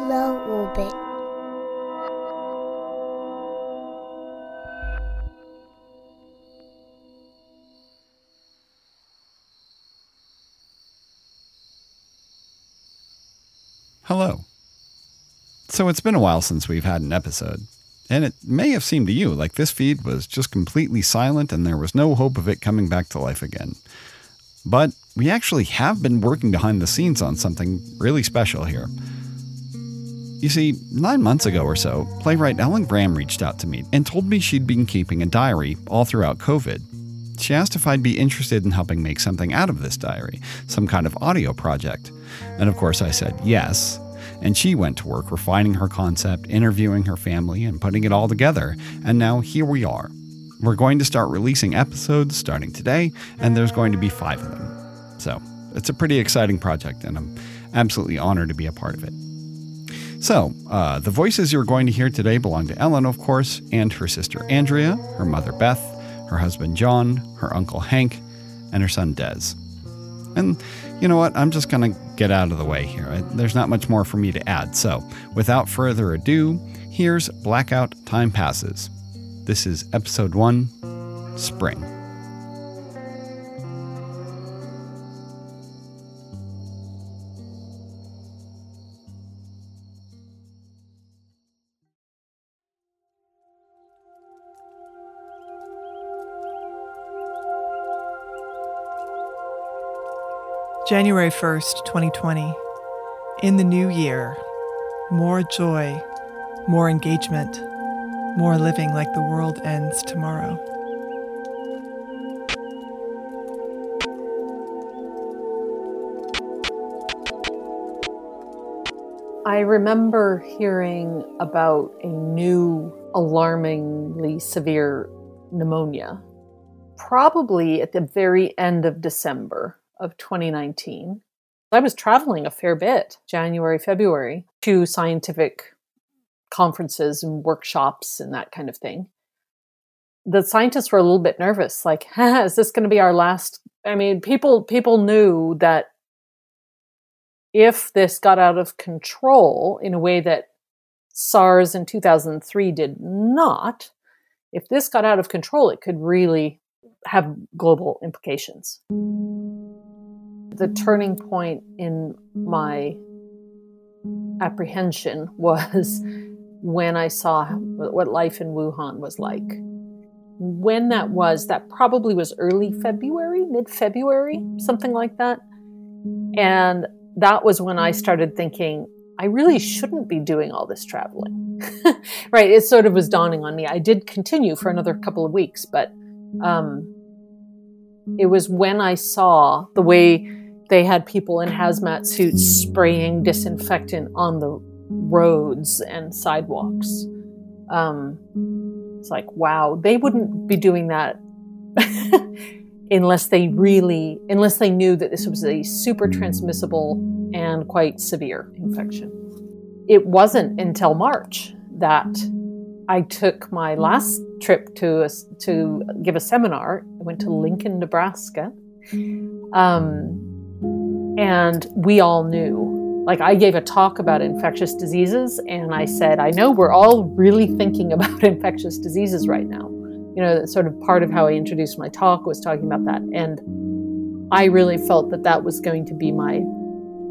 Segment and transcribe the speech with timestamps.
[0.00, 0.92] Low orbit.
[14.04, 14.40] Hello.
[15.68, 17.60] So it's been a while since we've had an episode,
[18.08, 21.64] and it may have seemed to you like this feed was just completely silent and
[21.64, 23.76] there was no hope of it coming back to life again.
[24.64, 28.86] But we actually have been working behind the scenes on something really special here.
[30.40, 34.06] You see, nine months ago or so, playwright Ellen Graham reached out to me and
[34.06, 36.80] told me she'd been keeping a diary all throughout COVID.
[37.38, 40.86] She asked if I'd be interested in helping make something out of this diary, some
[40.86, 42.10] kind of audio project.
[42.58, 43.98] And of course, I said yes.
[44.42, 48.28] And she went to work refining her concept, interviewing her family, and putting it all
[48.28, 48.76] together.
[49.04, 50.10] And now here we are.
[50.62, 54.50] We're going to start releasing episodes starting today, and there's going to be five of
[54.50, 55.18] them.
[55.18, 55.40] So
[55.74, 57.34] it's a pretty exciting project, and I'm
[57.72, 59.14] absolutely honored to be a part of it.
[60.22, 63.90] So, uh, the voices you're going to hear today belong to Ellen, of course, and
[63.94, 65.80] her sister Andrea, her mother Beth,
[66.28, 68.20] her husband John, her uncle Hank,
[68.72, 69.54] and her son Des.
[70.36, 70.62] And
[71.00, 71.34] you know what?
[71.34, 73.06] I'm just going to get out of the way here.
[73.32, 74.76] There's not much more for me to add.
[74.76, 75.02] So,
[75.34, 78.90] without further ado, here's Blackout Time Passes.
[79.50, 80.68] This is episode one
[81.36, 81.80] Spring.
[100.88, 102.54] January 1st, 2020.
[103.42, 104.36] In the new year,
[105.10, 106.00] more joy,
[106.68, 107.60] more engagement,
[108.36, 110.58] more living like the world ends tomorrow.
[119.46, 125.10] I remember hearing about a new alarmingly severe
[125.50, 126.22] pneumonia,
[126.96, 131.22] probably at the very end of December of 2019.
[131.72, 135.74] I was traveling a fair bit, January, February, to scientific
[136.50, 139.08] conferences and workshops and that kind of thing.
[140.26, 143.60] The scientists were a little bit nervous, like, is this going to be our last?
[143.84, 145.86] I mean, people people knew that
[147.52, 150.48] if this got out of control in a way that
[151.12, 153.90] SARS in 2003 did not,
[154.52, 156.60] if this got out of control, it could really
[157.06, 158.80] have global implications.
[158.90, 162.96] The turning point in my
[164.40, 166.02] apprehension was
[166.62, 169.42] when I saw what life in Wuhan was like.
[170.42, 175.40] When that was, that probably was early February, mid February, something like that.
[176.36, 178.86] And that was when I started thinking,
[179.18, 181.60] I really shouldn't be doing all this traveling.
[182.32, 182.50] right.
[182.50, 183.66] It sort of was dawning on me.
[183.66, 185.92] I did continue for another couple of weeks, but
[186.42, 186.94] um,
[188.18, 190.30] it was when I saw the way
[190.70, 197.06] they had people in hazmat suits spraying disinfectant on the roads and sidewalks.
[197.70, 198.18] Um,
[198.98, 201.20] it's like, wow, they wouldn't be doing that
[202.90, 207.00] unless they really, unless they knew that this was a super transmissible
[207.32, 209.10] and quite severe infection.
[209.88, 212.14] It wasn't until March that
[212.88, 215.08] I took my last trip to a,
[215.40, 216.84] to give a seminar.
[216.98, 218.52] I went to Lincoln, Nebraska,
[219.52, 222.79] um, and we all knew
[223.10, 227.06] like I gave a talk about infectious diseases and I said, I know we're all
[227.16, 229.68] really thinking about infectious diseases right now.
[230.14, 233.02] You know, sort of part of how I introduced my talk was talking about that.
[233.12, 233.40] And
[234.30, 236.42] I really felt that that was going to be my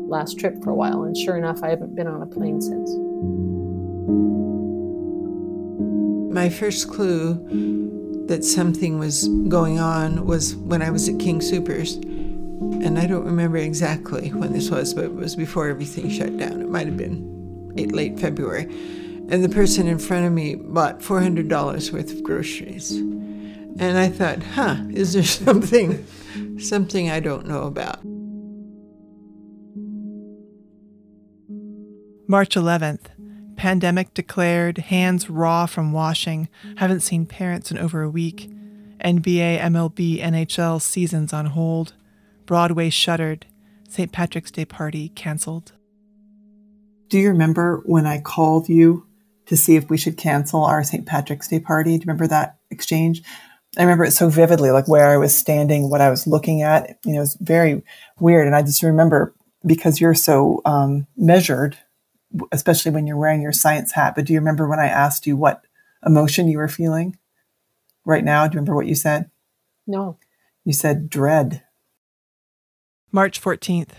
[0.08, 1.04] last trip for a while.
[1.04, 2.90] And sure enough, I haven't been on a plane since.
[6.34, 12.02] My first clue that something was going on was when I was at King Soopers
[12.60, 16.62] and I don't remember exactly when this was, but it was before everything shut down.
[16.62, 18.64] It might have been late February.
[19.30, 22.92] And the person in front of me bought $400 worth of groceries.
[22.92, 26.06] And I thought, huh, is there something,
[26.60, 28.00] something I don't know about?
[32.28, 33.08] March 11th.
[33.56, 36.48] Pandemic declared, hands raw from washing,
[36.78, 38.50] haven't seen parents in over a week.
[39.04, 41.94] NBA, MLB, NHL seasons on hold.
[42.50, 43.46] Broadway shuttered.
[43.88, 44.12] St.
[44.12, 45.74] Patrick's Day party canceled.
[47.08, 49.06] Do you remember when I called you
[49.46, 51.06] to see if we should cancel our St.
[51.06, 51.92] Patrick's Day party?
[51.92, 53.22] Do you remember that exchange?
[53.78, 56.98] I remember it so vividly, like where I was standing, what I was looking at.
[57.06, 57.84] You know, it was very
[58.20, 58.48] weird.
[58.48, 61.78] And I just remember because you're so um, measured,
[62.52, 64.16] especially when you're wearing your science hat.
[64.16, 65.68] But do you remember when I asked you what
[66.04, 67.16] emotion you were feeling
[68.06, 68.48] right now?
[68.48, 69.30] Do you remember what you said?
[69.86, 70.18] No.
[70.66, 71.64] You said dread.
[73.12, 73.90] March 14th.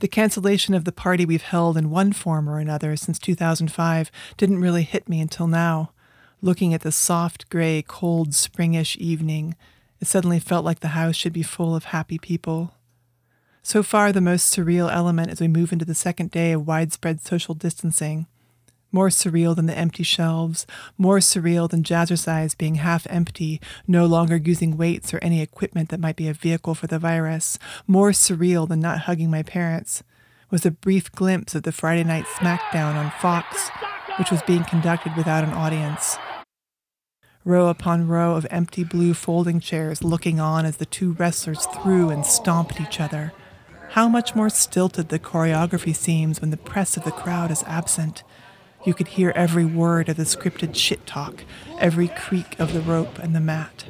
[0.00, 4.60] The cancellation of the party we've held in one form or another since 2005 didn't
[4.60, 5.92] really hit me until now.
[6.42, 9.56] Looking at the soft, gray, cold, springish evening,
[9.98, 12.74] it suddenly felt like the house should be full of happy people.
[13.62, 17.22] So far, the most surreal element as we move into the second day of widespread
[17.22, 18.26] social distancing.
[18.94, 24.36] More surreal than the empty shelves, more surreal than Jazzercise being half empty, no longer
[24.36, 27.58] using weights or any equipment that might be a vehicle for the virus,
[27.88, 30.04] more surreal than not hugging my parents,
[30.48, 33.68] was a brief glimpse of the Friday night SmackDown on Fox,
[34.16, 36.16] which was being conducted without an audience
[37.44, 42.10] row upon row of empty blue folding chairs looking on as the two wrestlers threw
[42.10, 43.32] and stomped each other.
[43.90, 48.22] How much more stilted the choreography seems when the press of the crowd is absent.
[48.84, 51.44] You could hear every word of the scripted shit talk,
[51.78, 53.84] every creak of the rope and the mat.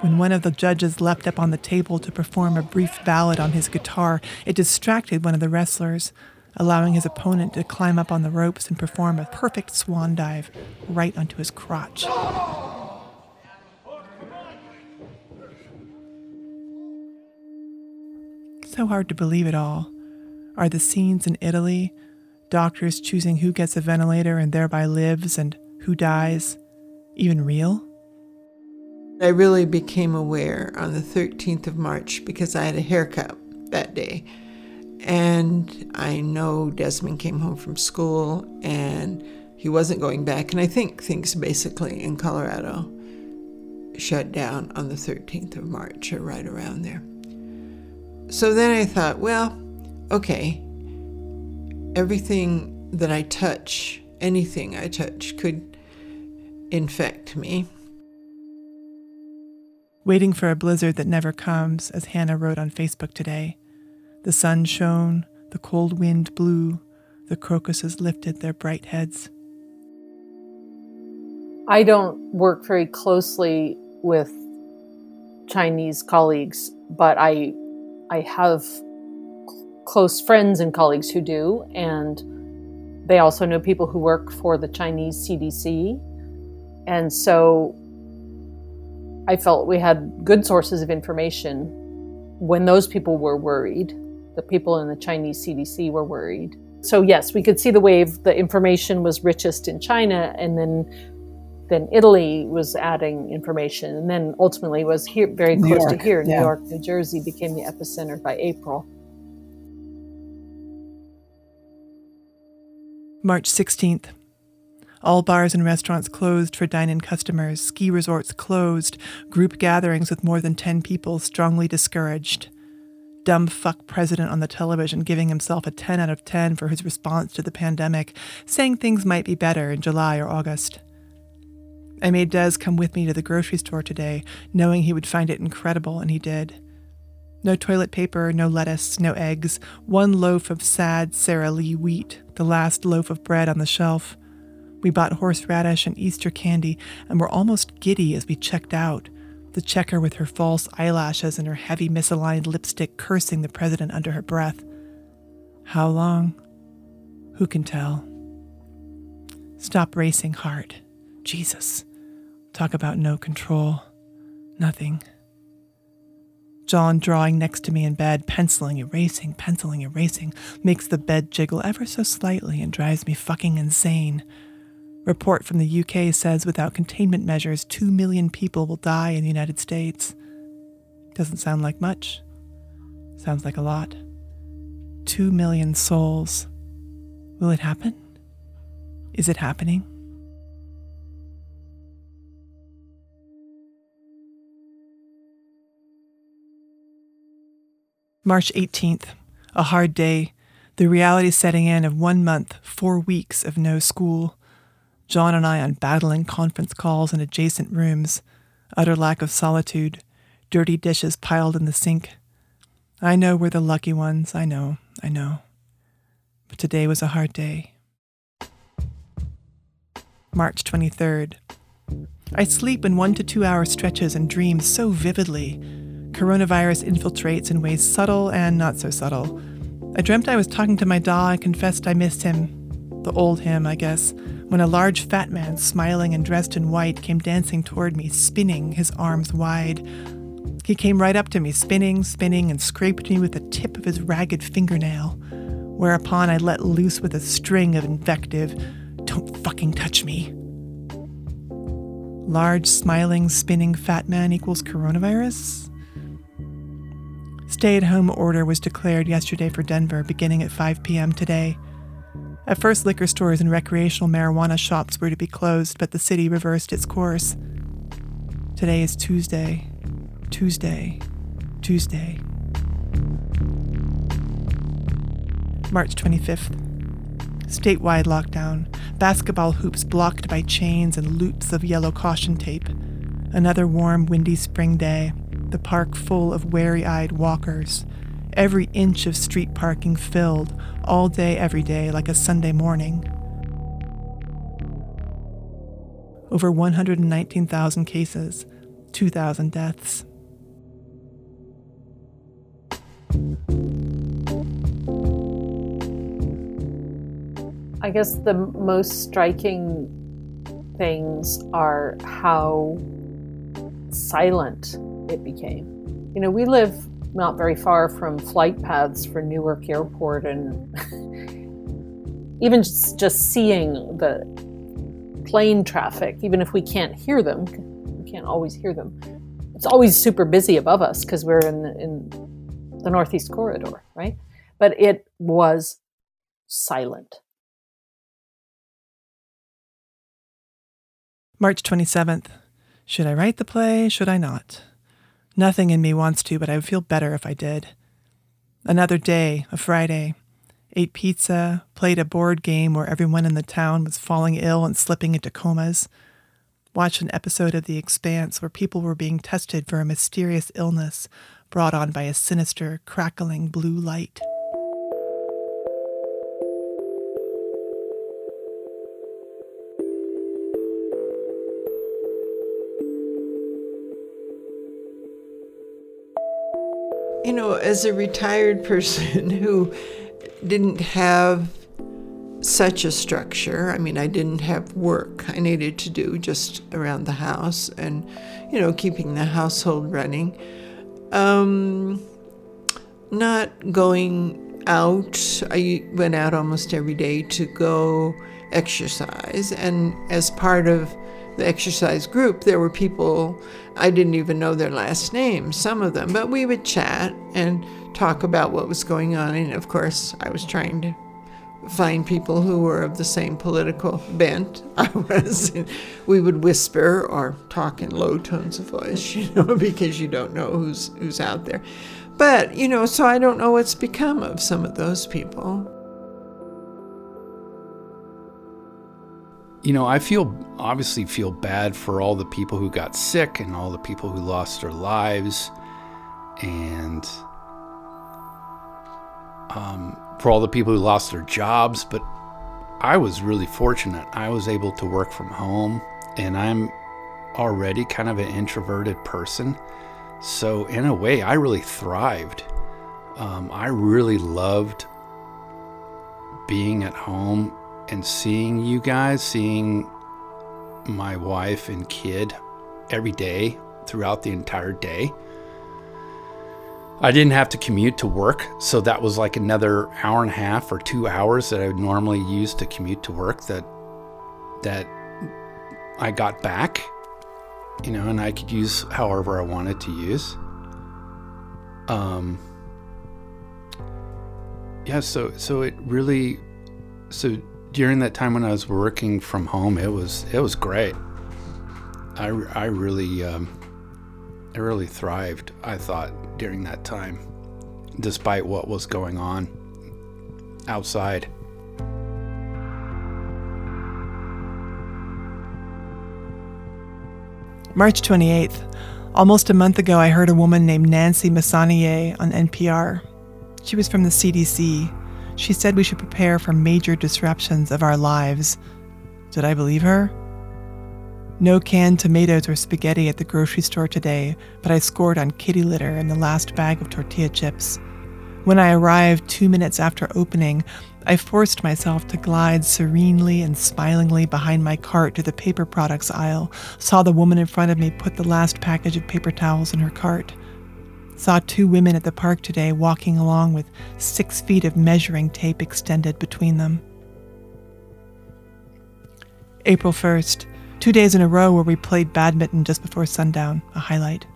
[0.00, 3.38] When one of the judges leapt up on the table to perform a brief ballad
[3.38, 6.12] on his guitar, it distracted one of the wrestlers,
[6.56, 10.50] allowing his opponent to climb up on the ropes and perform a perfect swan dive
[10.88, 12.06] right onto his crotch.
[18.66, 19.90] So hard to believe it all.
[20.56, 21.92] Are the scenes in Italy,
[22.54, 26.56] doctors choosing who gets a ventilator and thereby lives and who dies,
[27.16, 27.84] even real?
[29.20, 33.36] I really became aware on the 13th of March because I had a haircut
[33.72, 34.24] that day.
[35.00, 39.24] And I know Desmond came home from school and
[39.56, 40.52] he wasn't going back.
[40.52, 42.88] And I think things basically in Colorado
[43.98, 47.02] shut down on the 13th of March or right around there.
[48.32, 49.60] So then I thought, well,
[50.12, 50.63] okay,
[51.96, 55.76] everything that I touch, anything I touch, could
[56.70, 57.66] infect me.
[60.04, 63.56] Waiting for a blizzard that never comes, as Hannah wrote on Facebook today.
[64.24, 66.80] The sun shone, the cold wind blew,
[67.28, 69.30] the crocuses lifted their bright heads.
[71.68, 74.30] I don't work very closely with
[75.48, 77.54] Chinese colleagues, but I
[78.10, 78.62] I have
[79.84, 82.22] close friends and colleagues who do, and
[83.08, 86.00] they also know people who work for the Chinese CDC.
[86.86, 87.74] And so
[89.28, 91.66] I felt we had good sources of information
[92.38, 93.94] when those people were worried
[94.36, 96.56] the people in the Chinese CDC were worried.
[96.80, 98.22] So yes, we could see the wave.
[98.24, 101.10] The information was richest in China, and then
[101.70, 106.04] then Italy was adding information, and then ultimately was here very New close York, to
[106.04, 106.22] here.
[106.22, 106.36] yeah.
[106.36, 108.86] New York, New Jersey became the epicenter by April.
[113.26, 114.08] March 16th.
[115.02, 118.98] All bars and restaurants closed for dine in customers, ski resorts closed,
[119.30, 122.50] group gatherings with more than 10 people strongly discouraged.
[123.22, 126.84] Dumb fuck president on the television giving himself a 10 out of 10 for his
[126.84, 130.80] response to the pandemic, saying things might be better in July or August.
[132.02, 134.22] I made Des come with me to the grocery store today,
[134.52, 136.62] knowing he would find it incredible, and he did.
[137.42, 142.44] No toilet paper, no lettuce, no eggs, one loaf of sad Sara Lee wheat, the
[142.44, 144.16] last loaf of bread on the shelf.
[144.82, 149.08] We bought horseradish and Easter candy and were almost giddy as we checked out,
[149.52, 154.10] the checker with her false eyelashes and her heavy misaligned lipstick cursing the president under
[154.12, 154.62] her breath.
[155.64, 156.34] How long?
[157.36, 158.06] Who can tell?
[159.56, 160.80] Stop racing, heart.
[161.22, 161.84] Jesus.
[162.52, 163.82] Talk about no control.
[164.58, 165.02] Nothing.
[166.66, 171.60] John drawing next to me in bed, penciling, erasing, penciling, erasing, makes the bed jiggle
[171.64, 174.22] ever so slightly and drives me fucking insane.
[175.04, 179.28] Report from the UK says without containment measures, 2 million people will die in the
[179.28, 180.14] United States.
[181.14, 182.22] Doesn't sound like much.
[183.16, 183.94] Sounds like a lot.
[185.04, 186.46] 2 million souls.
[187.38, 187.94] Will it happen?
[189.12, 189.84] Is it happening?
[198.26, 199.08] March 18th,
[199.54, 200.32] a hard day.
[200.76, 204.38] The reality setting in of one month, four weeks of no school.
[205.08, 208.22] John and I on battling conference calls in adjacent rooms,
[208.78, 210.02] utter lack of solitude,
[210.48, 212.16] dirty dishes piled in the sink.
[213.02, 215.40] I know we're the lucky ones, I know, I know.
[216.48, 217.72] But today was a hard day.
[220.34, 221.34] March 23rd.
[222.34, 225.60] I sleep in one to two hour stretches and dream so vividly.
[226.14, 229.42] Coronavirus infiltrates in ways subtle and not so subtle.
[229.96, 233.02] I dreamt I was talking to my doll and confessed I missed him.
[233.02, 234.12] The old him, I guess,
[234.46, 238.70] when a large fat man, smiling and dressed in white, came dancing toward me, spinning,
[238.70, 239.84] his arms wide.
[240.64, 243.84] He came right up to me, spinning, spinning, and scraped me with the tip of
[243.84, 245.18] his ragged fingernail.
[245.76, 248.54] Whereupon I let loose with a string of invective
[249.04, 250.32] Don't fucking touch me.
[252.28, 255.63] Large, smiling, spinning fat man equals coronavirus?
[257.54, 261.12] Stay at home order was declared yesterday for Denver, beginning at 5 p.m.
[261.12, 261.56] today.
[262.48, 266.28] At first, liquor stores and recreational marijuana shops were to be closed, but the city
[266.28, 267.36] reversed its course.
[268.56, 269.68] Today is Tuesday.
[270.30, 270.98] Tuesday.
[271.62, 272.18] Tuesday.
[275.70, 276.50] March 25th.
[277.46, 278.66] Statewide lockdown.
[278.98, 282.68] Basketball hoops blocked by chains and loops of yellow caution tape.
[283.32, 285.12] Another warm, windy spring day
[285.54, 287.86] the park full of wary eyed walkers,
[288.32, 293.08] every inch of street parking filled, all day, every day, like a Sunday morning.
[296.32, 298.46] Over 119,000 cases,
[298.90, 300.04] 2,000 deaths.
[307.80, 309.86] I guess the most striking
[310.76, 312.76] things are how
[313.90, 314.76] silent
[315.10, 315.66] it became.
[316.14, 316.74] You know, we live
[317.14, 320.74] not very far from flight paths for Newark Airport, and
[322.42, 324.24] even just, seeing the
[325.26, 327.44] plane traffic, even if we can't hear them,
[328.02, 329.00] we can't always hear them.
[329.54, 334.16] It's always super busy above us because we're in the, in the Northeast Corridor, right?
[334.58, 335.80] But it was
[336.46, 337.16] silent.
[341.38, 342.26] March 27th.
[342.84, 343.88] Should I write the play?
[343.88, 344.62] Should I not?
[345.36, 347.68] Nothing in me wants to, but I would feel better if I did.
[348.64, 350.14] Another day, a Friday.
[350.76, 354.76] Ate pizza, played a board game where everyone in the town was falling ill and
[354.76, 355.88] slipping into comas.
[356.74, 361.08] Watched an episode of The Expanse where people were being tested for a mysterious illness
[361.50, 364.20] brought on by a sinister, crackling blue light.
[377.24, 379.72] You know, as a retired person who
[380.46, 381.48] didn't have
[382.42, 387.06] such a structure, I mean, I didn't have work I needed to do just around
[387.06, 388.06] the house and,
[388.52, 390.38] you know, keeping the household running.
[391.12, 392.02] Um,
[393.10, 398.14] not going out, I went out almost every day to go
[398.52, 399.52] exercise.
[399.52, 400.94] And as part of
[401.36, 403.40] the exercise group, there were people
[403.76, 407.64] I didn't even know their last names, some of them, but we would chat and
[407.94, 409.34] talk about what was going on.
[409.34, 410.94] And of course, I was trying to
[411.68, 415.52] find people who were of the same political bent I was.
[416.06, 420.34] we would whisper or talk in low tones of voice, you know, because you don't
[420.34, 421.62] know who's who's out there.
[422.16, 425.70] But, you know, so I don't know what's become of some of those people.
[429.64, 433.56] You know, I feel obviously feel bad for all the people who got sick and
[433.56, 435.50] all the people who lost their lives,
[436.42, 437.08] and
[439.48, 441.82] um, for all the people who lost their jobs.
[441.82, 442.02] But
[442.80, 444.06] I was really fortunate.
[444.12, 445.80] I was able to work from home,
[446.18, 446.70] and I'm
[447.36, 449.56] already kind of an introverted person.
[450.20, 452.44] So, in a way, I really thrived.
[453.16, 454.84] Um, I really loved
[456.46, 457.56] being at home
[457.88, 459.88] and seeing you guys, seeing
[460.86, 462.34] my wife and kid
[462.90, 465.10] every day throughout the entire day.
[467.00, 470.34] I didn't have to commute to work, so that was like another hour and a
[470.34, 473.64] half or 2 hours that I would normally use to commute to work that
[474.62, 474.86] that
[475.98, 476.80] I got back,
[477.82, 480.36] you know, and I could use however I wanted to use.
[481.88, 482.38] Um
[484.86, 486.38] yeah, so so it really
[487.10, 487.36] so
[487.74, 490.94] during that time when I was working from home, it was it was great.
[492.16, 493.48] I, I really um,
[494.54, 495.50] I really thrived.
[495.62, 497.18] I thought during that time,
[498.00, 499.48] despite what was going on
[500.68, 501.28] outside.
[507.74, 508.70] March 28th.
[509.16, 513.00] Almost a month ago, I heard a woman named Nancy Messonnier on NPR.
[513.64, 514.92] She was from the CDC
[515.36, 518.58] she said we should prepare for major disruptions of our lives.
[519.30, 520.10] Did I believe her?
[521.40, 525.64] No canned tomatoes or spaghetti at the grocery store today, but I scored on kitty
[525.64, 527.78] litter and the last bag of tortilla chips.
[528.44, 530.62] When I arrived two minutes after opening,
[531.06, 536.10] I forced myself to glide serenely and smilingly behind my cart to the paper products
[536.10, 539.72] aisle, saw the woman in front of me put the last package of paper towels
[539.72, 540.34] in her cart.
[541.16, 545.62] Saw two women at the park today walking along with six feet of measuring tape
[545.62, 546.82] extended between them.
[549.66, 550.46] April 1st,
[550.80, 554.26] two days in a row where we played badminton just before sundown, a highlight.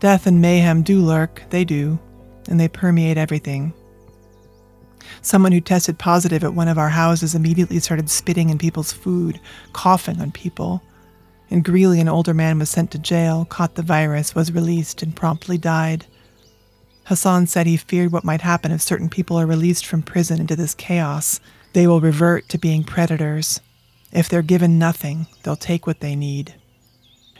[0.00, 1.98] Death and mayhem do lurk, they do,
[2.48, 3.72] and they permeate everything.
[5.22, 9.40] Someone who tested positive at one of our houses immediately started spitting in people's food,
[9.72, 10.82] coughing on people.
[11.50, 15.16] In Greeley, an older man was sent to jail, caught the virus, was released, and
[15.16, 16.06] promptly died.
[17.04, 20.56] Hassan said he feared what might happen if certain people are released from prison into
[20.56, 21.40] this chaos.
[21.72, 23.60] They will revert to being predators.
[24.12, 26.54] If they're given nothing, they'll take what they need.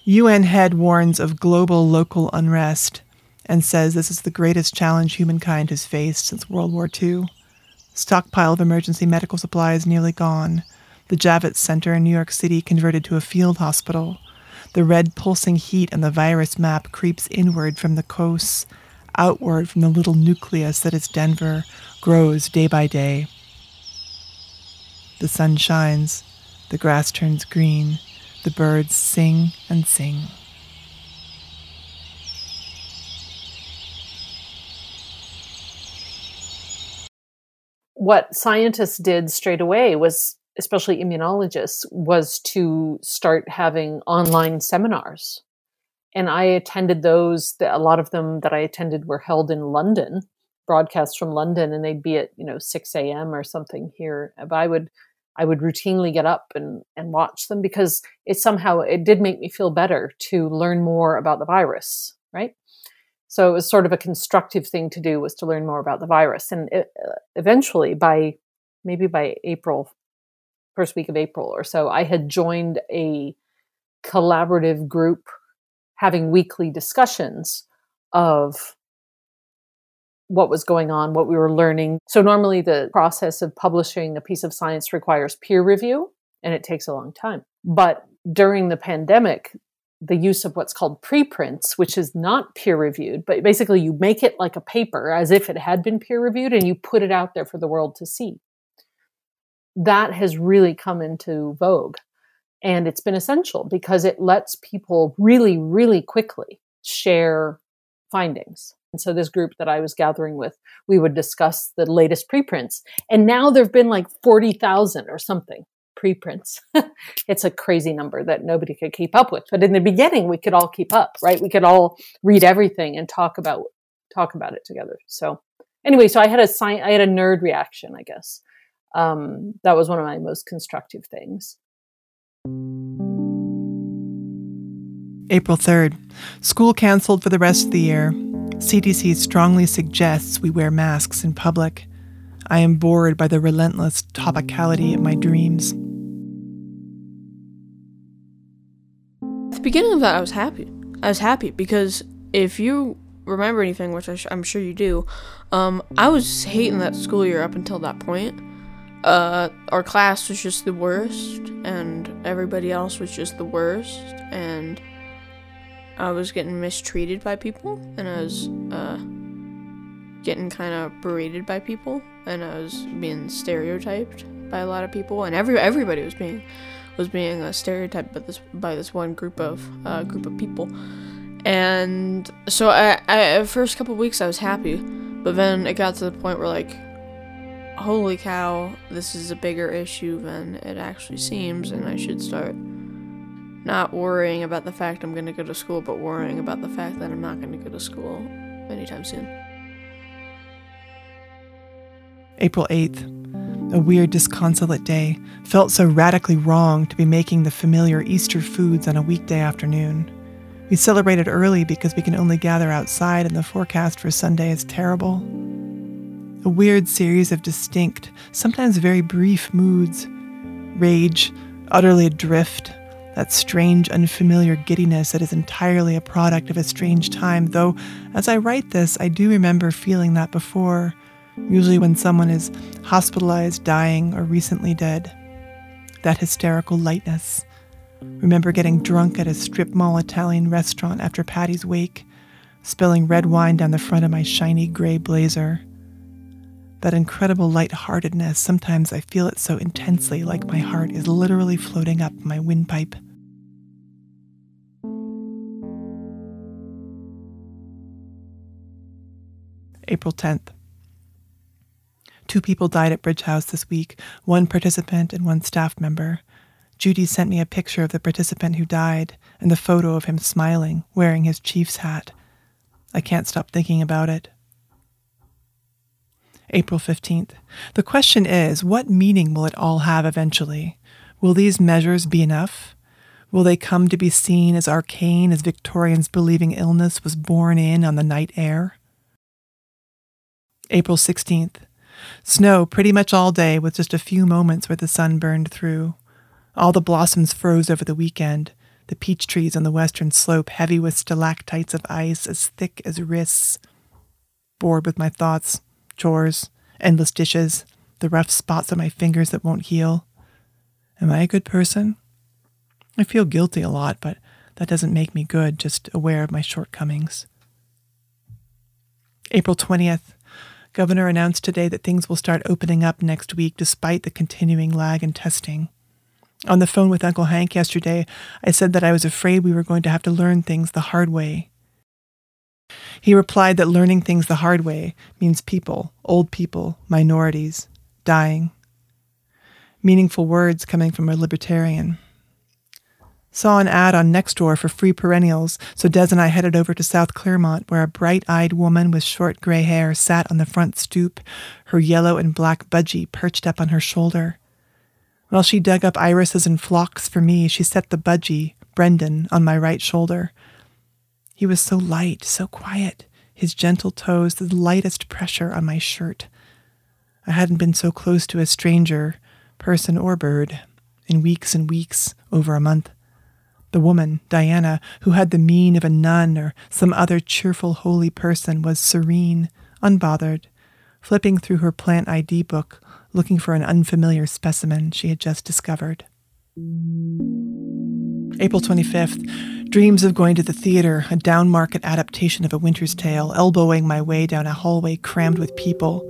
[0.04, 3.02] UN head warns of global local unrest
[3.44, 7.24] and says this is the greatest challenge humankind has faced since World War II.
[7.92, 10.62] Stockpile of emergency medical supplies nearly gone.
[11.08, 14.18] The Javits Center in New York City converted to a field hospital.
[14.74, 18.66] The red pulsing heat on the virus map creeps inward from the coasts,
[19.16, 21.64] outward from the little nucleus that is Denver,
[22.02, 23.26] grows day by day.
[25.18, 26.24] The sun shines,
[26.68, 27.98] the grass turns green,
[28.44, 30.28] the birds sing and sing.
[38.08, 45.42] what scientists did straight away was especially immunologists was to start having online seminars.
[46.14, 50.20] And i attended those a lot of them that i attended were held in london
[50.66, 54.32] broadcast from london and they'd be at you know 6 a.m or something here.
[54.38, 54.88] But i would
[55.36, 59.38] i would routinely get up and and watch them because it somehow it did make
[59.38, 62.54] me feel better to learn more about the virus right?
[63.28, 66.00] So it was sort of a constructive thing to do was to learn more about
[66.00, 66.50] the virus.
[66.50, 66.88] And it,
[67.36, 68.36] eventually, by
[68.84, 69.92] maybe by April,
[70.78, 73.34] first week of April or so, I had joined a
[74.04, 75.24] collaborative group
[75.96, 77.64] having weekly discussions
[78.12, 78.76] of
[80.28, 81.98] what was going on, what we were learning.
[82.06, 86.12] So normally the process of publishing a piece of science requires peer review
[86.44, 87.42] and it takes a long time.
[87.64, 89.56] But during the pandemic,
[90.00, 94.22] the use of what's called preprints, which is not peer reviewed, but basically you make
[94.22, 97.10] it like a paper as if it had been peer reviewed and you put it
[97.10, 98.38] out there for the world to see.
[99.84, 101.96] That has really come into vogue.
[102.62, 107.60] And it's been essential because it lets people really, really quickly share
[108.10, 108.74] findings.
[108.92, 110.56] And so this group that I was gathering with,
[110.88, 112.82] we would discuss the latest preprints.
[113.10, 115.64] And now there've been like 40,000 or something
[115.94, 116.60] preprints.
[117.28, 119.44] it's a crazy number that nobody could keep up with.
[119.50, 121.40] But in the beginning, we could all keep up, right?
[121.40, 123.64] We could all read everything and talk about
[124.14, 124.98] talk about it together.
[125.06, 125.40] So
[125.84, 128.40] anyway, so I had a sign, I had a nerd reaction, I guess.
[128.94, 131.56] Um, that was one of my most constructive things.
[135.30, 135.94] April 3rd.
[136.40, 138.12] School canceled for the rest of the year.
[138.56, 141.86] CDC strongly suggests we wear masks in public.
[142.48, 145.72] I am bored by the relentless topicality of my dreams.
[149.52, 150.70] At the beginning of that, I was happy.
[151.02, 152.96] I was happy because if you
[153.26, 155.06] remember anything, which I am sure you do,
[155.52, 158.40] um, I was hating that school year up until that point.
[159.04, 164.80] Uh, our class was just the worst, and everybody else was just the worst, and
[165.98, 168.98] I was getting mistreated by people, and I was uh,
[170.22, 174.90] getting kind of berated by people, and I was being stereotyped by a lot of
[174.90, 176.42] people, and every everybody was being
[176.96, 180.68] was being a stereotyped by this by this one group of uh, group of people,
[181.44, 186.10] and so I, I first couple weeks I was happy, but then it got to
[186.10, 186.76] the point where like,
[187.78, 192.54] holy cow, this is a bigger issue than it actually seems, and I should start
[192.54, 196.68] not worrying about the fact I'm going to go to school, but worrying about the
[196.68, 198.16] fact that I'm not going to go to school
[198.70, 199.26] anytime soon.
[202.38, 203.14] April 8th
[203.72, 208.88] a weird, disconsolate day, felt so radically wrong to be making the familiar Easter foods
[208.88, 210.10] on a weekday afternoon.
[210.70, 214.64] We celebrated early because we can only gather outside and the forecast for Sunday is
[214.64, 215.22] terrible.
[216.44, 220.06] A weird series of distinct, sometimes very brief moods
[220.76, 221.32] rage,
[221.72, 222.72] utterly adrift,
[223.16, 227.74] that strange, unfamiliar giddiness that is entirely a product of a strange time, though
[228.14, 230.94] as I write this, I do remember feeling that before
[231.36, 232.52] usually when someone is
[232.84, 235.12] hospitalized, dying, or recently dead.
[236.02, 237.44] That hysterical lightness,
[238.00, 242.06] Remember getting drunk at a strip mall Italian restaurant after Patty's wake,
[242.62, 245.60] spilling red wine down the front of my shiny gray blazer.
[246.80, 252.00] That incredible lightheartedness, sometimes I feel it so intensely like my heart is literally floating
[252.00, 252.94] up my windpipe.
[259.88, 260.48] April 10th.
[262.28, 266.20] Two people died at Bridge House this week, one participant and one staff member.
[266.76, 270.18] Judy sent me a picture of the participant who died and the photo of him
[270.18, 272.12] smiling, wearing his chief's hat.
[272.94, 274.28] I can't stop thinking about it.
[276.50, 277.30] April 15th.
[277.74, 280.78] The question is what meaning will it all have eventually?
[281.20, 282.74] Will these measures be enough?
[283.30, 287.84] Will they come to be seen as arcane as Victorians believing illness was borne in
[287.84, 288.78] on the night air?
[290.70, 291.56] April 16th.
[292.22, 295.94] Snow pretty much all day with just a few moments where the sun burned through.
[296.56, 298.52] All the blossoms froze over the weekend,
[298.86, 303.02] the peach trees on the western slope heavy with stalactites of ice as thick as
[303.02, 303.58] wrists.
[304.58, 305.60] Bored with my thoughts,
[305.98, 306.48] chores,
[306.80, 307.66] endless dishes,
[307.98, 310.06] the rough spots on my fingers that won't heal.
[311.00, 311.96] Am I a good person?
[312.96, 314.16] I feel guilty a lot, but
[314.56, 317.26] that doesn't make me good, just aware of my shortcomings.
[319.30, 320.14] April 20th.
[320.72, 325.02] Governor announced today that things will start opening up next week despite the continuing lag
[325.02, 325.68] in testing.
[326.46, 328.06] On the phone with Uncle Hank yesterday,
[328.44, 330.80] I said that I was afraid we were going to have to learn things the
[330.80, 331.50] hard way.
[333.00, 337.68] He replied that learning things the hard way means people, old people, minorities,
[338.04, 338.50] dying.
[339.82, 341.98] Meaningful words coming from a libertarian.
[343.30, 346.82] Saw an ad on Nextdoor for free perennials, so Des and I headed over to
[346.82, 350.76] South Clermont, where a bright eyed woman with short gray hair sat on the front
[350.76, 351.20] stoop,
[351.66, 354.38] her yellow and black budgie perched up on her shoulder.
[355.28, 359.44] While she dug up irises and phlox for me, she set the budgie, Brendan, on
[359.44, 360.32] my right shoulder.
[361.38, 366.26] He was so light, so quiet, his gentle toes the lightest pressure on my shirt.
[367.28, 369.20] I hadn't been so close to a stranger,
[369.56, 370.58] person or bird,
[371.06, 372.90] in weeks and weeks, over a month.
[373.70, 378.10] The woman, Diana, who had the mien of a nun or some other cheerful holy
[378.10, 379.48] person, was serene,
[379.80, 380.46] unbothered,
[381.00, 382.80] flipping through her plant ID book,
[383.12, 386.04] looking for an unfamiliar specimen she had just discovered.
[388.40, 389.68] April 25th.
[389.70, 394.00] Dreams of going to the theater, a downmarket adaptation of A Winter's Tale, elbowing my
[394.00, 396.08] way down a hallway crammed with people.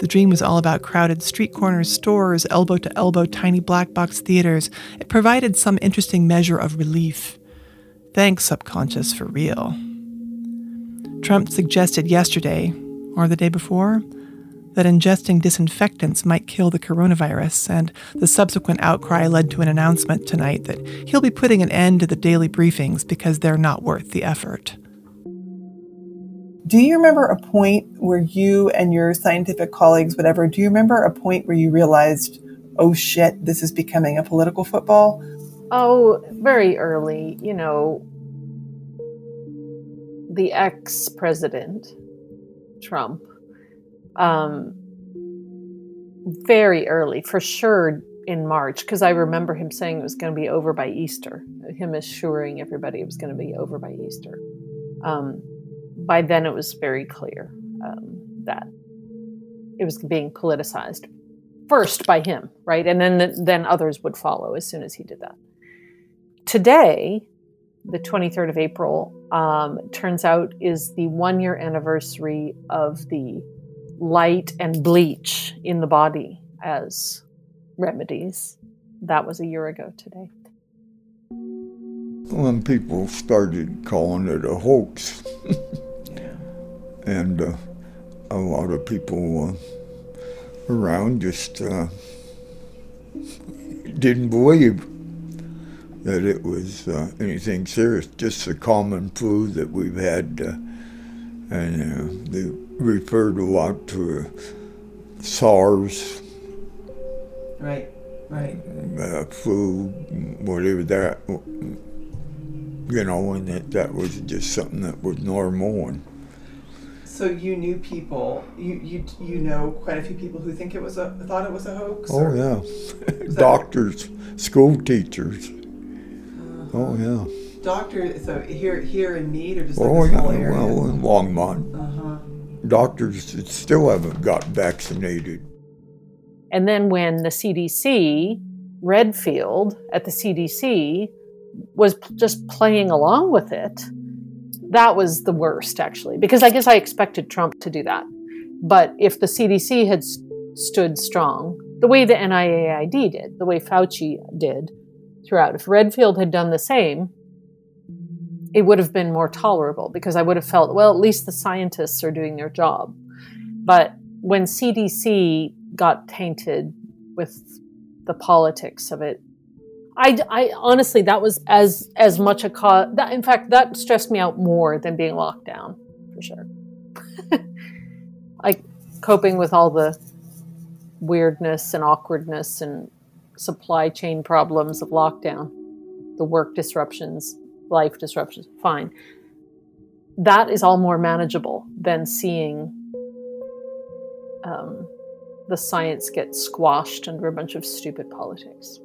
[0.00, 4.20] The dream was all about crowded street corners, stores, elbow to elbow, tiny black box
[4.20, 4.68] theaters.
[4.98, 7.38] It provided some interesting measure of relief.
[8.14, 9.74] Thanks, subconscious, for real.
[11.22, 12.74] Trump suggested yesterday,
[13.14, 14.02] or the day before,
[14.74, 20.26] that ingesting disinfectants might kill the coronavirus, and the subsequent outcry led to an announcement
[20.26, 24.10] tonight that he'll be putting an end to the daily briefings because they're not worth
[24.10, 24.76] the effort.
[26.66, 31.02] Do you remember a point where you and your scientific colleagues, whatever, do you remember
[31.02, 32.40] a point where you realized,
[32.78, 35.20] oh shit, this is becoming a political football?
[35.72, 38.06] Oh, very early, you know,
[40.32, 41.88] the ex president,
[42.80, 43.20] Trump,
[44.16, 44.74] um,
[46.46, 50.40] very early, for sure in March, because I remember him saying it was going to
[50.40, 51.44] be over by Easter,
[51.76, 54.38] him assuring everybody it was going to be over by Easter.
[55.04, 55.42] Um,
[55.96, 57.52] by then, it was very clear
[57.84, 58.66] um, that
[59.78, 61.06] it was being politicized
[61.68, 65.20] first by him, right, and then then others would follow as soon as he did
[65.20, 65.36] that.
[66.44, 67.22] Today,
[67.84, 73.42] the 23rd of April, um, turns out is the one year anniversary of the
[74.00, 77.22] light and bleach in the body as
[77.76, 78.56] remedies.
[79.02, 80.30] That was a year ago today.
[81.30, 85.22] When people started calling it a hoax,
[87.06, 87.56] and uh,
[88.30, 91.86] a lot of people uh, around just uh,
[93.98, 94.86] didn't believe
[96.04, 100.40] that it was uh, anything serious, just a common flu that we've had.
[100.42, 100.52] Uh,
[101.52, 104.30] and uh, they referred a lot to
[105.20, 106.22] SARS.
[107.58, 107.90] Right,
[108.30, 108.56] right.
[108.98, 109.88] Uh, flu,
[110.40, 115.88] whatever that, you know, and that, that was just something that was normal.
[115.88, 116.04] And
[117.04, 120.80] so you knew people, you, you you know quite a few people who think it
[120.80, 122.10] was a thought it was a hoax.
[122.10, 125.50] Oh yeah, doctors, school teachers.
[125.50, 126.78] Uh-huh.
[126.78, 127.62] Oh yeah.
[127.62, 130.50] Doctors, so here here in Mead or just like oh, yeah?
[130.50, 131.74] Well, in Longmont.
[131.74, 132.29] Uh-huh.
[132.70, 135.46] Doctors that still haven't got vaccinated.
[136.52, 138.40] And then when the CDC,
[138.80, 141.08] Redfield at the CDC,
[141.74, 143.80] was just playing along with it,
[144.70, 148.04] that was the worst, actually, because I guess I expected Trump to do that.
[148.62, 153.58] But if the CDC had st- stood strong, the way the NIAID did, the way
[153.58, 154.70] Fauci did
[155.26, 157.10] throughout, if Redfield had done the same,
[158.52, 161.32] it would have been more tolerable because I would have felt, well, at least the
[161.32, 162.94] scientists are doing their job.
[163.64, 166.74] But when CDC got tainted
[167.16, 167.60] with
[168.04, 169.20] the politics of it,
[169.96, 172.88] I, I honestly that was as as much a cause.
[172.94, 175.78] That in fact that stressed me out more than being locked down
[176.14, 176.46] for sure.
[178.42, 178.64] like
[179.02, 179.98] coping with all the
[181.00, 182.90] weirdness and awkwardness and
[183.36, 185.50] supply chain problems of lockdown,
[186.16, 187.36] the work disruptions,
[187.70, 188.48] life disruptions.
[188.62, 188.90] Fine,
[190.18, 192.74] that is all more manageable than seeing
[194.44, 194.86] um,
[195.48, 198.80] the science get squashed under a bunch of stupid politics.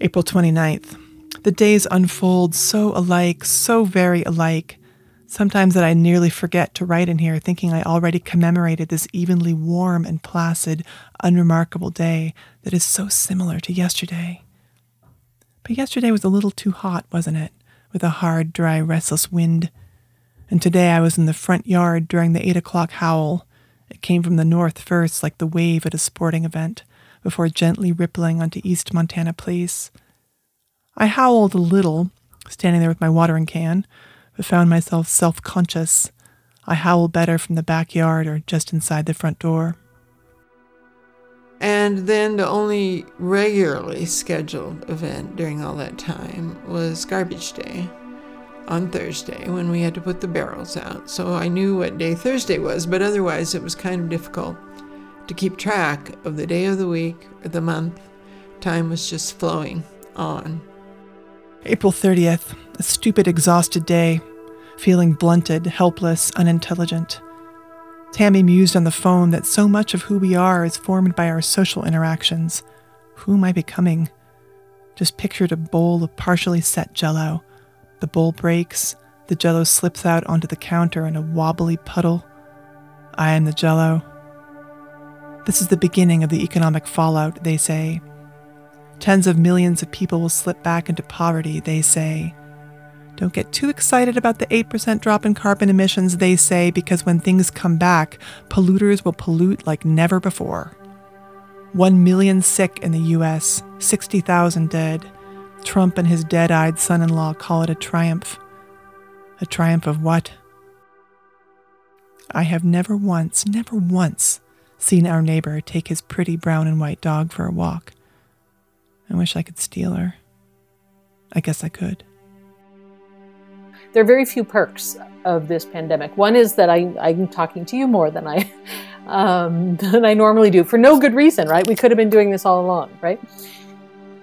[0.00, 0.98] April 29th.
[1.42, 4.79] The days unfold so alike, so very alike.
[5.30, 9.54] Sometimes that I nearly forget to write in here, thinking I already commemorated this evenly
[9.54, 10.84] warm and placid,
[11.22, 14.42] unremarkable day that is so similar to yesterday.
[15.62, 17.52] But yesterday was a little too hot, wasn't it?
[17.92, 19.70] With a hard, dry, restless wind.
[20.50, 23.46] And today I was in the front yard during the eight o'clock howl.
[23.88, 26.82] It came from the north first, like the wave at a sporting event
[27.22, 29.92] before gently rippling onto East Montana Place.
[30.96, 32.10] I howled a little,
[32.48, 33.86] standing there with my watering can,
[34.40, 36.10] but found myself self conscious.
[36.66, 39.76] I howl better from the backyard or just inside the front door.
[41.60, 47.86] And then the only regularly scheduled event during all that time was garbage day
[48.66, 51.10] on Thursday when we had to put the barrels out.
[51.10, 54.56] So I knew what day Thursday was, but otherwise it was kind of difficult
[55.26, 58.00] to keep track of the day of the week or the month.
[58.62, 59.84] Time was just flowing
[60.16, 60.62] on.
[61.66, 64.22] April 30th, a stupid, exhausted day,
[64.80, 67.20] feeling blunted, helpless, unintelligent.
[68.12, 71.28] Tammy mused on the phone that so much of who we are is formed by
[71.28, 72.62] our social interactions.
[73.16, 74.08] Who am I becoming?
[74.96, 77.44] Just pictured a bowl of partially set jello.
[78.00, 82.24] The bowl breaks, the jello slips out onto the counter in a wobbly puddle.
[83.14, 84.02] I am the jello.
[85.44, 88.00] This is the beginning of the economic fallout, they say.
[88.98, 92.34] Tens of millions of people will slip back into poverty, they say.
[93.20, 97.20] Don't get too excited about the 8% drop in carbon emissions, they say, because when
[97.20, 100.74] things come back, polluters will pollute like never before.
[101.74, 105.06] 1 million sick in the US, 60,000 dead.
[105.64, 108.38] Trump and his dead eyed son in law call it a triumph.
[109.42, 110.32] A triumph of what?
[112.30, 114.40] I have never once, never once
[114.78, 117.92] seen our neighbor take his pretty brown and white dog for a walk.
[119.10, 120.14] I wish I could steal her.
[121.34, 122.02] I guess I could.
[123.92, 126.16] There are very few perks of this pandemic.
[126.16, 128.50] One is that I, I'm talking to you more than I
[129.06, 131.66] um, than I normally do for no good reason, right?
[131.66, 133.20] We could have been doing this all along, right?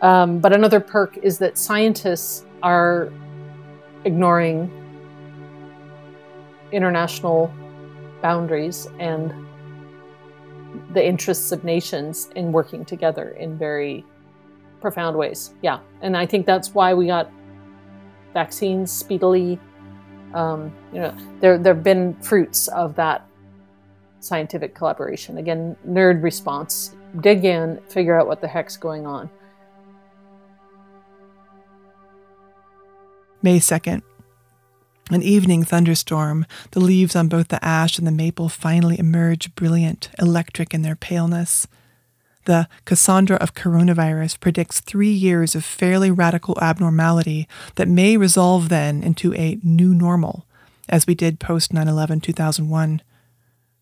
[0.02, 3.12] Um, but another perk is that scientists are
[4.06, 4.72] ignoring
[6.72, 7.54] international
[8.22, 9.34] boundaries and
[10.94, 14.06] the interests of nations in working together in very
[14.80, 15.54] profound ways.
[15.62, 17.32] Yeah, and I think that's why we got
[18.38, 19.60] vaccines speedily.
[20.36, 23.26] Um, you know, there there have been fruits of that
[24.20, 25.40] scientific collaboration.
[25.40, 26.96] Again, nerd response.
[27.22, 29.28] Dig in, figure out what the heck's going on.
[33.42, 34.02] May 2nd.
[35.10, 40.10] An evening thunderstorm, the leaves on both the ash and the maple finally emerge brilliant,
[40.20, 41.68] electric in their paleness.
[42.48, 49.04] The Cassandra of coronavirus predicts three years of fairly radical abnormality that may resolve then
[49.04, 50.48] into a new normal,
[50.88, 53.02] as we did post 9 11 2001.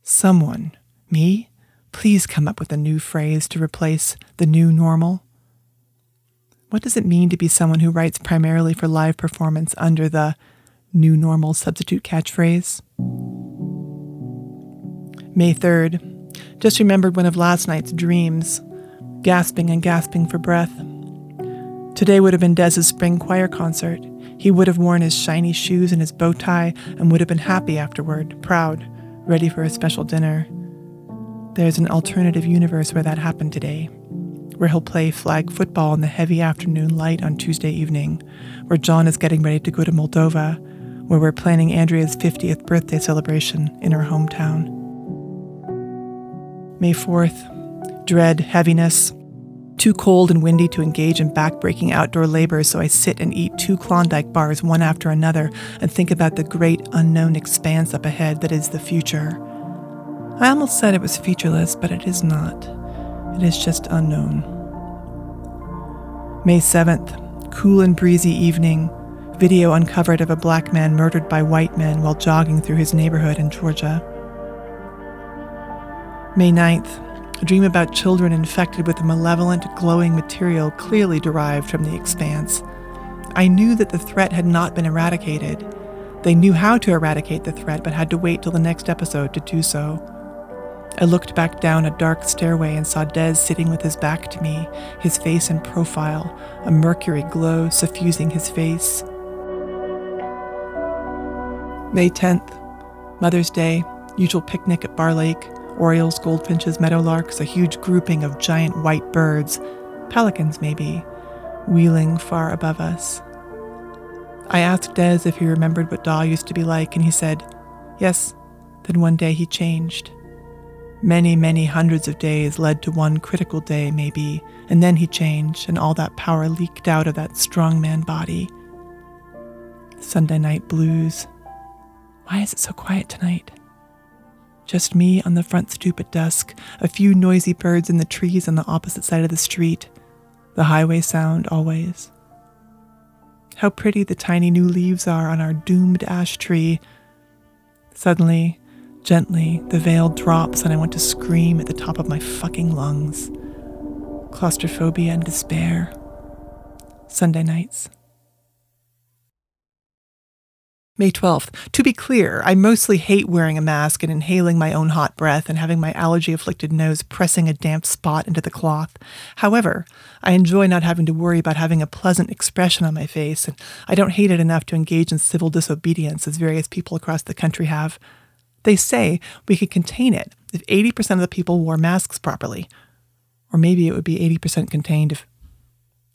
[0.02, 0.72] Someone,
[1.12, 1.50] me,
[1.92, 5.24] please come up with a new phrase to replace the new normal.
[6.72, 10.36] What does it mean to be someone who writes primarily for live performance under the
[10.96, 12.82] new normal substitute catchphrase.
[15.36, 16.15] May 3rd.
[16.60, 18.62] Just remembered one of last night's dreams,
[19.22, 20.72] gasping and gasping for breath.
[21.96, 24.00] Today would have been Des's spring choir concert.
[24.38, 27.38] He would have worn his shiny shoes and his bow tie and would have been
[27.38, 28.86] happy afterward, proud,
[29.26, 30.48] ready for a special dinner.
[31.54, 33.86] There's an alternative universe where that happened today,
[34.58, 38.22] where he'll play flag football in the heavy afternoon light on Tuesday evening,
[38.68, 40.60] where John is getting ready to go to Moldova,
[41.08, 44.75] where we're planning Andrea's 50th birthday celebration in her hometown.
[46.80, 49.14] May 4th, dread, heaviness.
[49.78, 53.58] Too cold and windy to engage in backbreaking outdoor labor, so I sit and eat
[53.58, 58.42] two Klondike bars one after another and think about the great unknown expanse up ahead
[58.42, 59.42] that is the future.
[60.40, 62.68] I almost said it was featureless, but it is not.
[63.38, 64.42] It is just unknown.
[66.46, 68.90] May 7th, cool and breezy evening.
[69.38, 73.38] Video uncovered of a black man murdered by white men while jogging through his neighborhood
[73.38, 74.02] in Georgia.
[76.38, 81.84] May 9th, a dream about children infected with a malevolent, glowing material clearly derived from
[81.84, 82.62] the expanse.
[83.38, 85.66] I knew that the threat had not been eradicated.
[86.24, 89.34] They knew how to eradicate the threat, but had to wait till the next episode
[89.34, 90.02] to do so.
[91.00, 94.42] I looked back down a dark stairway and saw Des sitting with his back to
[94.42, 94.68] me,
[95.00, 99.04] his face in profile, a mercury glow suffusing his face.
[101.94, 103.86] May 10th, Mother's Day,
[104.18, 105.48] usual picnic at Barr Lake.
[105.78, 109.60] Orioles, goldfinches, meadowlarks, a huge grouping of giant white birds,
[110.10, 111.04] pelicans maybe,
[111.68, 113.22] wheeling far above us.
[114.48, 117.44] I asked Des if he remembered what Daw used to be like, and he said,
[118.00, 118.34] Yes.
[118.84, 120.12] Then one day he changed.
[121.02, 125.68] Many, many hundreds of days led to one critical day, maybe, and then he changed,
[125.68, 128.50] and all that power leaked out of that strong man body.
[130.00, 131.28] Sunday night blues.
[132.28, 133.52] Why is it so quiet tonight?
[134.66, 138.48] Just me on the front stoop at dusk, a few noisy birds in the trees
[138.48, 139.90] on the opposite side of the street,
[140.56, 142.12] the highway sound always.
[143.56, 146.80] How pretty the tiny new leaves are on our doomed ash tree.
[147.94, 148.60] Suddenly,
[149.04, 152.76] gently, the veil drops and I want to scream at the top of my fucking
[152.76, 153.30] lungs.
[154.32, 155.94] Claustrophobia and despair.
[157.08, 157.90] Sunday nights.
[160.98, 161.50] May 12th.
[161.74, 165.50] To be clear, I mostly hate wearing a mask and inhaling my own hot breath
[165.50, 168.98] and having my allergy afflicted nose pressing a damp spot into the cloth.
[169.38, 169.86] However,
[170.24, 173.60] I enjoy not having to worry about having a pleasant expression on my face, and
[173.90, 177.34] I don't hate it enough to engage in civil disobedience as various people across the
[177.34, 178.00] country have.
[178.64, 182.70] They say we could contain it if 80% of the people wore masks properly.
[183.52, 185.28] Or maybe it would be 80% contained if.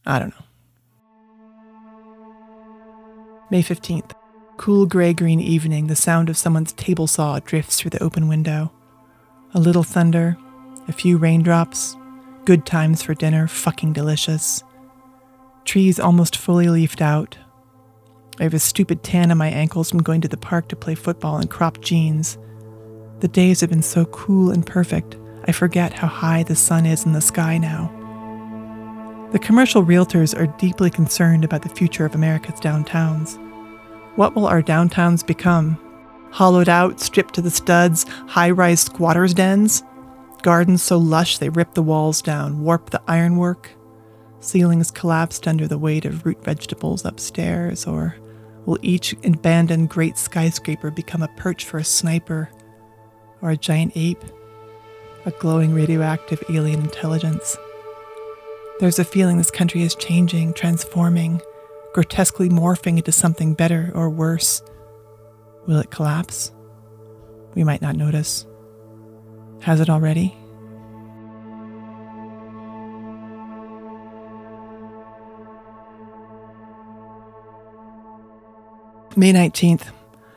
[0.07, 0.45] I don't know.
[3.51, 4.13] May 15th.
[4.61, 8.71] Cool gray green evening, the sound of someone's table saw drifts through the open window.
[9.55, 10.37] A little thunder,
[10.87, 11.97] a few raindrops,
[12.45, 14.63] good times for dinner, fucking delicious.
[15.65, 17.39] Trees almost fully leafed out.
[18.39, 20.95] I have a stupid tan on my ankles from going to the park to play
[20.95, 22.37] football in cropped jeans.
[23.21, 27.07] The days have been so cool and perfect, I forget how high the sun is
[27.07, 27.91] in the sky now.
[29.33, 33.39] The commercial realtors are deeply concerned about the future of America's downtowns.
[34.17, 35.79] What will our downtowns become?
[36.33, 39.83] Hollowed out, stripped to the studs, high rise squatters' dens?
[40.43, 43.71] Gardens so lush they rip the walls down, warp the ironwork?
[44.41, 47.87] Ceilings collapsed under the weight of root vegetables upstairs?
[47.87, 48.17] Or
[48.65, 52.51] will each abandoned great skyscraper become a perch for a sniper?
[53.43, 54.25] Or a giant ape?
[55.27, 57.57] A glowing radioactive alien intelligence?
[58.81, 61.43] There's a feeling this country is changing, transforming
[61.93, 64.63] grotesquely morphing into something better or worse.
[65.67, 66.53] Will it collapse?
[67.55, 68.47] We might not notice.
[69.61, 70.37] Has it already?
[79.17, 79.93] May 19th.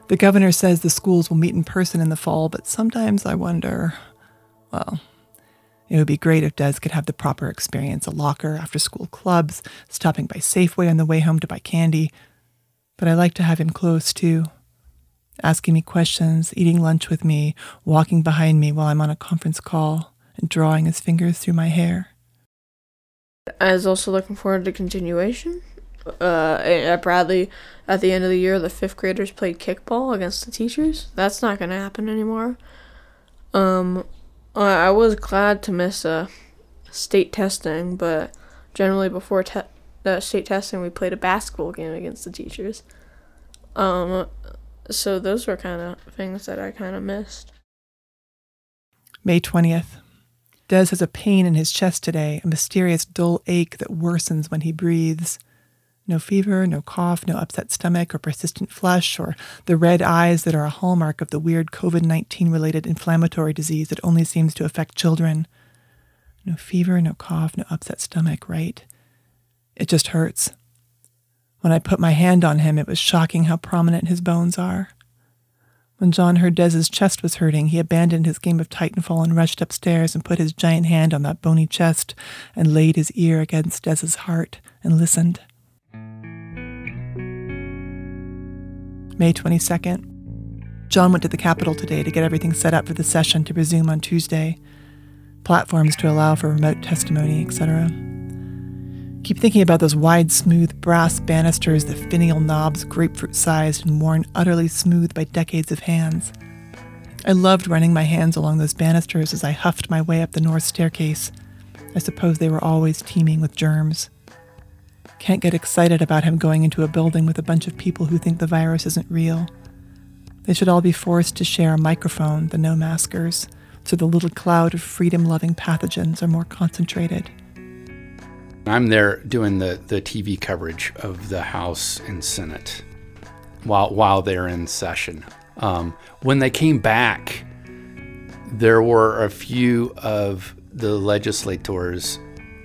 [0.07, 3.35] The governor says the schools will meet in person in the fall, but sometimes I
[3.35, 3.93] wonder
[4.71, 4.99] well,
[5.93, 9.05] it would be great if Des could have the proper experience a locker, after school
[9.11, 12.09] clubs, stopping by Safeway on the way home to buy candy.
[12.97, 14.45] But I like to have him close too,
[15.43, 17.53] asking me questions, eating lunch with me,
[17.85, 21.67] walking behind me while I'm on a conference call, and drawing his fingers through my
[21.67, 22.07] hair.
[23.61, 25.61] I was also looking forward to continuation.
[26.19, 27.51] Uh, at Bradley,
[27.87, 31.09] at the end of the year, the fifth graders played kickball against the teachers.
[31.13, 32.57] That's not going to happen anymore.
[33.53, 34.05] Um,
[34.55, 36.27] I was glad to miss uh,
[36.91, 38.35] state testing, but
[38.73, 39.61] generally before te-
[40.19, 42.83] state testing, we played a basketball game against the teachers.
[43.75, 44.27] Um,
[44.89, 47.51] so those were kind of things that I kind of missed.
[49.23, 49.99] May 20th.
[50.67, 54.61] Des has a pain in his chest today, a mysterious dull ache that worsens when
[54.61, 55.39] he breathes.
[56.05, 59.35] No fever, no cough, no upset stomach or persistent flush, or
[59.65, 63.87] the red eyes that are a hallmark of the weird COVID 19 related inflammatory disease
[63.87, 65.47] that only seems to affect children.
[66.45, 68.83] No fever, no cough, no upset stomach, right?
[69.75, 70.51] It just hurts.
[71.61, 74.89] When I put my hand on him, it was shocking how prominent his bones are.
[75.99, 79.61] When John heard Des's chest was hurting, he abandoned his game of Titanfall and rushed
[79.61, 82.13] upstairs and put his giant hand on that bony chest
[82.57, 85.39] and laid his ear against Des's heart and listened.
[89.17, 90.87] May 22nd.
[90.87, 93.53] John went to the Capitol today to get everything set up for the session to
[93.53, 94.57] resume on Tuesday.
[95.43, 97.89] Platforms to allow for remote testimony, etc.
[99.23, 104.25] Keep thinking about those wide, smooth brass banisters, the finial knobs, grapefruit sized and worn
[104.35, 106.33] utterly smooth by decades of hands.
[107.25, 110.41] I loved running my hands along those banisters as I huffed my way up the
[110.41, 111.31] north staircase.
[111.95, 114.09] I suppose they were always teeming with germs.
[115.23, 118.17] Can't get excited about him going into a building with a bunch of people who
[118.17, 119.47] think the virus isn't real.
[120.43, 123.47] They should all be forced to share a microphone, the no maskers,
[123.85, 127.31] so the little cloud of freedom loving pathogens are more concentrated.
[128.67, 132.83] I'm there doing the, the TV coverage of the House and Senate
[133.63, 135.23] while, while they're in session.
[135.55, 137.45] Um, when they came back,
[138.51, 142.19] there were a few of the legislators,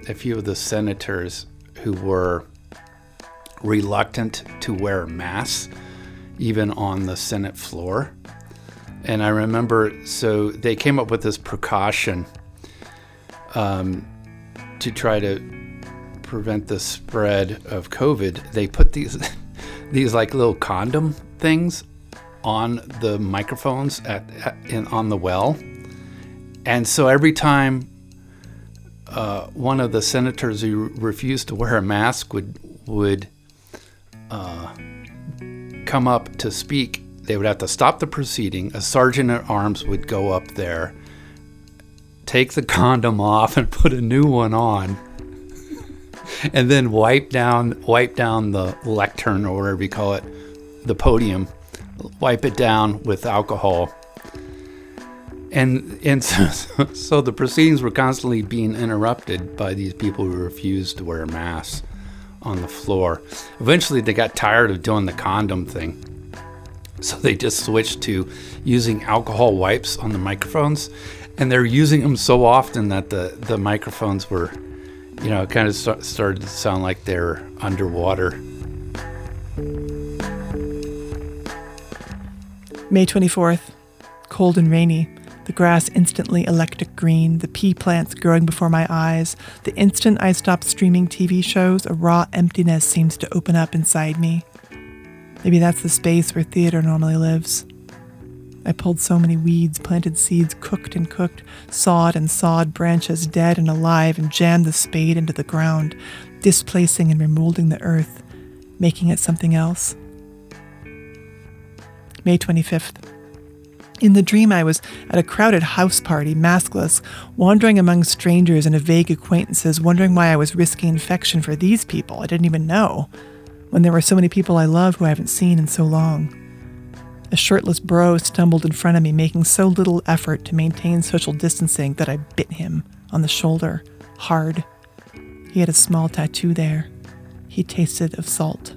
[0.08, 1.46] a few of the senators
[1.82, 2.44] who were
[3.62, 5.68] reluctant to wear masks,
[6.38, 8.12] even on the Senate floor.
[9.04, 12.26] And I remember, so they came up with this precaution
[13.54, 14.06] um,
[14.80, 15.80] to try to
[16.22, 18.52] prevent the spread of COVID.
[18.52, 19.18] They put these,
[19.92, 21.84] these like little condom things
[22.44, 25.56] on the microphones at, at in, on the well,
[26.64, 27.88] and so every time
[29.08, 33.28] uh, one of the senators who refused to wear a mask would would
[34.30, 34.74] uh,
[35.86, 38.74] come up to speak, they would have to stop the proceeding.
[38.74, 40.94] A sergeant at arms would go up there,
[42.26, 44.96] take the condom off, and put a new one on,
[46.52, 50.24] and then wipe down wipe down the lectern or whatever you call it,
[50.86, 51.48] the podium,
[52.20, 53.94] wipe it down with alcohol
[55.52, 60.98] and and so, so, the proceedings were constantly being interrupted by these people who refused
[60.98, 61.82] to wear masks
[62.42, 63.22] on the floor.
[63.60, 66.02] Eventually, they got tired of doing the condom thing,
[67.00, 68.30] so they just switched to
[68.64, 70.90] using alcohol wipes on the microphones,
[71.38, 74.52] and they're using them so often that the the microphones were,
[75.22, 78.38] you know, kind of st- started to sound like they're underwater.
[82.90, 83.70] May 24th,
[84.30, 85.10] cold and rainy
[85.48, 89.34] the grass instantly electric green, the pea plants growing before my eyes.
[89.64, 94.20] The instant I stop streaming TV shows, a raw emptiness seems to open up inside
[94.20, 94.44] me.
[95.42, 97.64] Maybe that's the space where theater normally lives.
[98.66, 103.56] I pulled so many weeds, planted seeds, cooked and cooked, sawed and sawed branches dead
[103.56, 105.96] and alive, and jammed the spade into the ground,
[106.42, 108.22] displacing and remolding the earth,
[108.78, 109.96] making it something else.
[112.26, 113.17] May 25th.
[114.00, 114.80] In the dream, I was
[115.10, 117.02] at a crowded house party, maskless,
[117.36, 122.20] wandering among strangers and vague acquaintances, wondering why I was risking infection for these people
[122.20, 123.08] I didn't even know,
[123.70, 126.32] when there were so many people I love who I haven't seen in so long.
[127.32, 131.32] A shirtless bro stumbled in front of me, making so little effort to maintain social
[131.32, 133.82] distancing that I bit him on the shoulder,
[134.16, 134.64] hard.
[135.50, 136.88] He had a small tattoo there.
[137.48, 138.76] He tasted of salt.